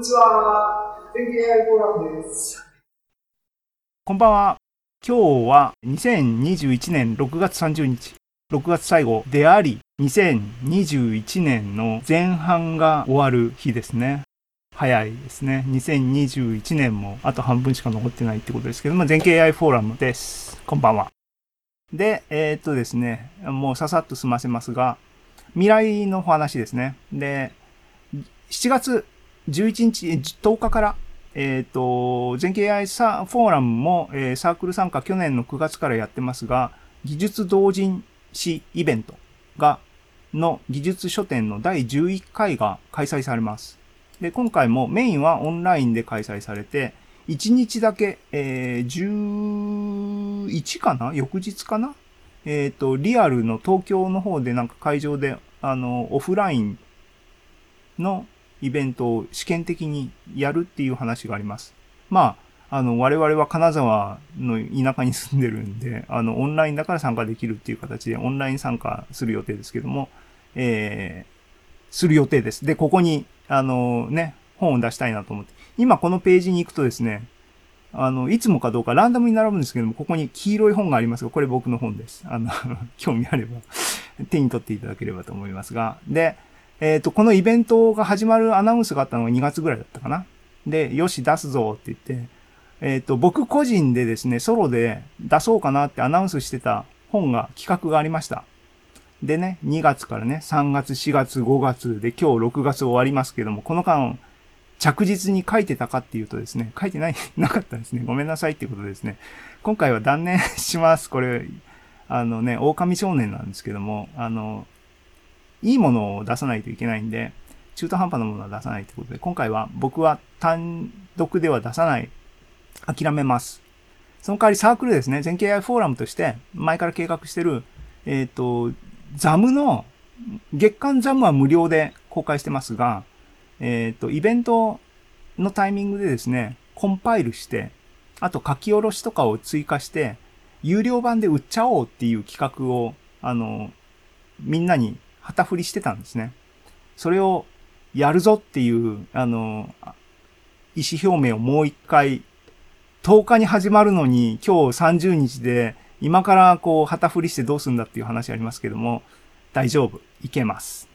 [0.00, 0.96] にちは。
[1.12, 2.64] 天気 AI フォーラムです。
[4.02, 4.56] こんばんは。
[5.06, 8.14] 今日は2021年6月30日、
[8.50, 14.22] 6月最後であり、2021年の前半が終わる日ですね。
[14.74, 15.66] 早いですね。
[15.68, 20.62] 2021年もあと半分しか残ってないってことですけども、全景 AI フォーラムです。
[20.64, 21.12] こんばんは。
[21.92, 24.96] で、えー、っとですね、もうささっと済ませますが、
[25.52, 26.96] 未来の話ですね。
[27.12, 27.52] で、
[28.48, 29.04] 7月
[29.50, 30.06] 11日、
[30.42, 30.96] 10日から、
[31.34, 36.72] えっ、ー、と、全景 AI サフォーラムも、えー、サークル参加去年の9月からやってますが、
[37.04, 39.14] 技術同人誌イベント
[39.58, 39.78] が、
[40.32, 43.78] の技術書店の第11回が開催されます。
[44.20, 46.94] で、今回もメインはオンラインで開催されて、
[47.28, 51.12] 1日だけ、えー、11かな？
[51.14, 51.94] 翌日かな？
[52.44, 56.78] えっ、ー、と、リアルの東京の方でなんか会場で、あの、オフライン
[57.98, 58.26] の
[58.60, 61.74] イベントを試験的にやるっていう話があります。
[62.08, 62.36] ま
[62.70, 70.08] あ、あの、我々は金沢の田舎に住んでるんで、あの、オンラインだから参加できるっていう形でオンライン参加する予定ですけども、
[70.54, 72.64] えー、する予定です。
[72.64, 75.52] で、ここに、あのね、本を出したいなと思って。
[75.78, 77.26] 今このページに行くとですね、
[77.92, 82.24] あの、いつもかどうかランダムに並ぶんですけども、ここに黄色い本がありますが、これ僕の本です。
[82.26, 82.50] あの、
[82.96, 83.58] 興味あれば
[84.28, 85.98] 手に取っていただければと思いますが。
[86.06, 86.36] で、
[86.80, 90.26] えっ、ー、と、このイベントが始まるアナウンスがあったのが2月ぐらいだったかな。
[90.66, 92.28] で、よし、出すぞって言って、
[92.80, 98.44] えっ、ー、と、僕個人でですね、ソロで出そうかなってアナウンスしてた本が、企画がありました。
[99.22, 104.18] でね、2月からね、3月、4月、5月で今日6月終わりますけども、この間、
[104.78, 108.02] 着実に書いてたかっていうとですね、書いてない、 なかったですね。
[108.06, 109.18] ごめんなさいっていことですね。
[109.62, 111.10] 今回は断念します。
[111.10, 111.44] これ、
[112.08, 114.66] あのね、狼少年なんですけども、あの、
[115.62, 117.32] いいものを出さないといけないんで、
[117.74, 122.10] 中途半端なものは出さないってことで、今回は僕は単独では出さない。
[122.86, 123.62] 諦めます。
[124.22, 127.62] その代わりサークルですね、全景 AI フォーラムとして前から計画してる、
[128.04, 128.72] えっ、ー、と、
[129.16, 129.84] ザムの、
[130.52, 133.04] 月間ザムは無料で公開してますが、
[133.58, 134.78] えっ、ー、と、イベント
[135.38, 137.70] のタイミングでですね、コンパイルして、
[138.20, 140.16] あと書き下ろしとかを追加して、
[140.62, 143.70] 有料版で売っちゃおうっていう企画を、あの、
[144.38, 144.98] みんなに
[145.30, 146.32] 旗振りしてたんですね。
[146.96, 147.46] それを
[147.94, 149.74] やるぞっていう、あの、
[150.76, 152.22] 意思表明をもう一回、
[153.02, 159.02] 10日に始まるのに今日30日で、今からこう旗振りしてどうすんだっていう話ありますけども、
[159.52, 160.00] 大丈夫。
[160.22, 160.88] いけます。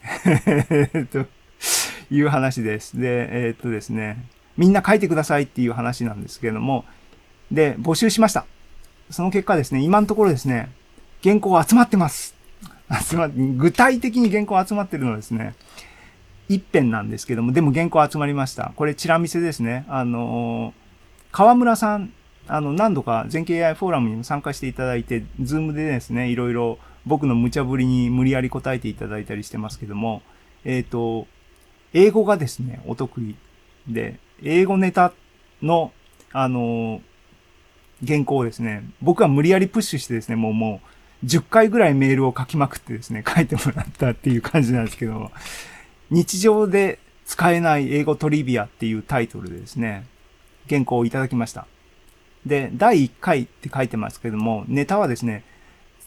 [1.12, 1.26] と
[2.12, 3.00] いう話です。
[3.00, 4.24] で、えー、っとですね、
[4.58, 6.86] みんな書いてくださいっていう話なんですけども、
[7.52, 8.46] で、募集しました。
[9.10, 10.70] その結果ですね、今のところですね、
[11.24, 12.35] 原稿集まってます。
[12.92, 15.56] 集ま具体的に原稿集まってるのはですね、
[16.48, 18.74] 一編なんですけども、でも原稿集まりました。
[18.76, 19.86] これ、チラ見せですね。
[19.88, 20.74] あの、
[21.32, 22.14] 河村さん、
[22.48, 30.22] あの、何度か全景 AI フォーラムにも参加していただいて、ズームでですね、いろいろ僕の無茶ぶりに無理やり答えていただいたりしてますけども、
[30.64, 31.28] えっ、ー、と、
[31.94, 33.36] 英語がですね、お得意
[33.88, 35.14] で、英語ネタ
[35.62, 35.92] の、
[36.32, 37.02] あの、
[38.06, 40.88] 原稿をですね、僕は無理やりプッシュしてですね、もうもう、
[41.26, 45.32] 10回ぐらいメールを書きまくってですね、 書いてもらったっていう感じなんですけど、
[46.12, 50.06] 日常で使えない英語トリビアっていうタイトルでですね、
[50.70, 51.68] 原稿をいただきました。
[52.46, 55.44] で、第1回って書いてますけども、ネタはですね、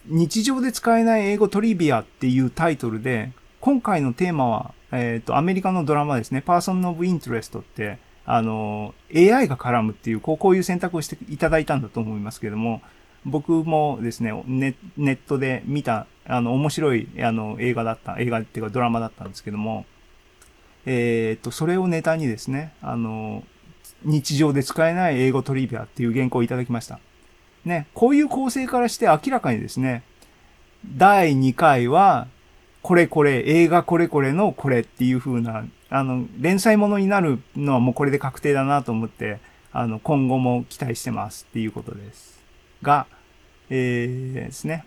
[0.05, 12.81] 日常で使えない英語トリビアっていうタイトルで、今回のテーマは、えっ、ー、と、アメリカのドラマですね、パーソンオブイントレストって、あの、AI が絡むっていう、こうこういう選択をしていただいたんだと思いますけども、
[13.25, 19.85] 僕もですね、ネネットで見た、あの、面白い、あの、映画だった、映画っていうかドラマだったんですけども、
[20.85, 23.43] えっ、と、それをネタにですね、あの、
[24.03, 26.99] 日常で使えない英語トリビアっていう原稿をいただきました。
[27.65, 30.03] ね、こういう構成からして明らかにですね、
[30.85, 32.27] 第2回は、
[32.81, 39.39] これこれ、映画これこれのこれっていう風な、あの、連載ものになるのはもうこれで確定だなと思って、
[39.71, 42.39] あの、今後も期待してますっていうことです。
[42.81, 43.07] が、
[43.69, 44.85] えー、ですね。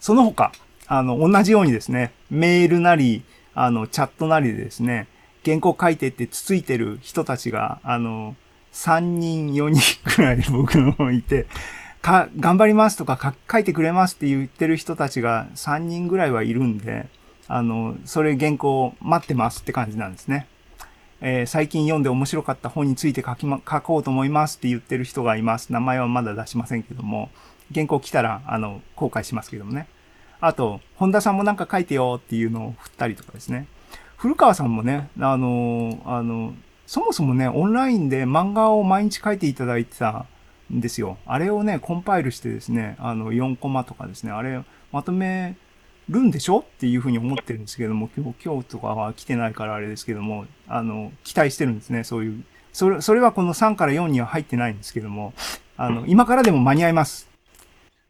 [0.00, 0.52] その他、
[0.86, 3.24] あの、同じようにですね、メールなり、
[3.54, 5.08] あの、チャットなりでですね、
[5.44, 8.36] 原稿書いてってつついてる人たちが、あの、
[8.72, 11.46] 3人、4人くらい僕の方にいて、
[12.02, 17.06] か、頑張りますとか書いてくれますって言ってる人たちが3人ぐらいはいるんで、
[17.48, 20.46] あの、それ原稿待ってますって感じなんですね。
[21.26, 25.72] えー、最近読んで面白かった本について書きま、書こうと思いますって言ってる人がいます。
[25.72, 27.30] 名前はまだ出しませんけども、
[27.72, 29.88] 原稿来たら、あの、公開しますけどもね。
[30.42, 33.66] あと、本田さんもなんか書いてよっていうのを振ったりとかですね。
[34.18, 36.52] 古川さんもね、あの、あの、
[36.86, 40.26] そもそもね、オンラインで漫画を毎日書いていただいてた
[40.70, 41.16] んですよ。
[41.24, 44.62] あれをね、コンパイルしてですね、あの、4コマとかですね、あれ、
[44.92, 45.56] まとめ
[46.08, 46.58] るんでしょ？
[46.60, 52.44] っていうふうに思ってるんですけども、今日、今日とかは来てないからあれですけども、あの、期待してるんですね、そういう。
[52.72, 55.32] それ、それはこの3から4には入ってないんですけども、
[55.76, 57.28] あの、今からでも間に合います。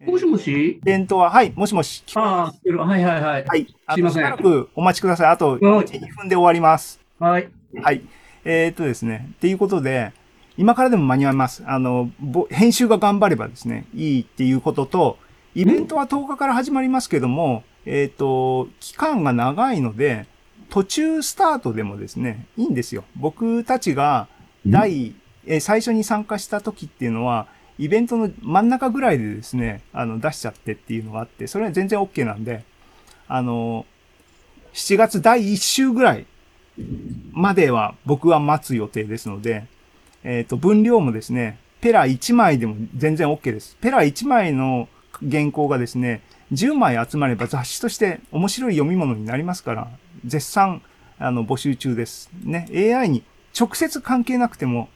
[0.01, 0.71] もしもし？
[0.71, 2.03] イベントは、はい、もしもし。
[2.15, 3.45] ああ、はいはいはい。
[3.45, 3.67] はい。
[3.93, 5.29] すいませんしばらくお待ちください。
[5.29, 6.99] あと、はい1、2分で終わります。
[7.19, 7.49] はい。
[7.81, 8.01] はい。
[8.43, 9.29] えー、っとですね。
[9.35, 10.11] っていうことで、
[10.57, 11.63] 今からでも間に合います。
[11.65, 15.17] あの、ぼ編集が頑張ればですね、いいっていうことと、
[15.55, 20.27] イベントは10日から始まりますけども、えー、っと、期間が長いので、
[20.69, 23.05] 途中スタートでもですね、いいんですよ。
[23.15, 24.27] 僕たちが
[24.67, 25.15] 第、
[25.45, 27.47] えー最初に参加した時っていうのは、
[27.77, 32.63] イベントの真ん中ぐらいでですね、あの、出しちゃってっていうのがあって、それは全然 OK なんで、
[33.27, 33.85] あの、
[34.73, 36.25] 7月第1週ぐらい
[37.31, 39.65] までは僕は待つ予定ですので、
[40.25, 43.77] えっ、と、分量もですね、ペラ1枚でも全然 OK です。
[43.79, 44.89] ペラ1枚の
[45.21, 46.21] 原稿がですね、
[46.53, 49.87] 10枚集まれば雑誌として面白い読み物になりますから、
[50.25, 50.81] 絶賛、
[51.17, 52.29] あの、募集中です。
[52.43, 53.23] ね、AI に
[53.57, 54.89] 直接関係なくても、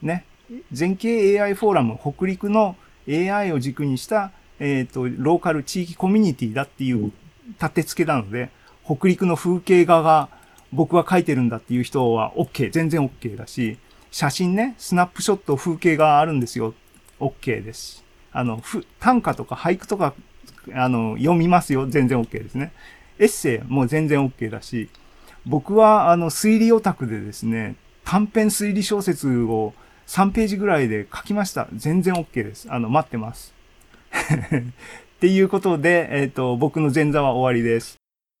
[0.00, 0.24] ね、
[0.72, 2.76] 全景 AI フォーラム、北陸の
[3.08, 7.12] AI を軸にした、えっ、と、ローカル地域コミュニティだっていう
[7.60, 8.50] 立て付けなので、
[8.84, 10.28] 北陸の風景画が
[10.72, 13.78] 僕は描いてるんだっていう人は OK、全然 OK だし、
[14.10, 16.74] 写真ね、スナップショット、風景があるんですよ。
[17.18, 18.04] OK です。
[18.32, 20.14] あの、ふ短歌とか俳句とか、
[20.74, 21.86] あの、読みますよ。
[21.86, 22.72] 全然 OK ですね。
[23.18, 24.88] エッセイも全然 OK だし、
[25.44, 29.74] 僕はあの、推理オタクでですね、短編推理小説を
[30.06, 31.68] 3ページぐらいで書きました。
[31.74, 32.66] 全然 OK です。
[32.70, 33.54] あの、待ってます。
[34.12, 38.01] っていうことで、えっ、と、僕の前座は終わりです。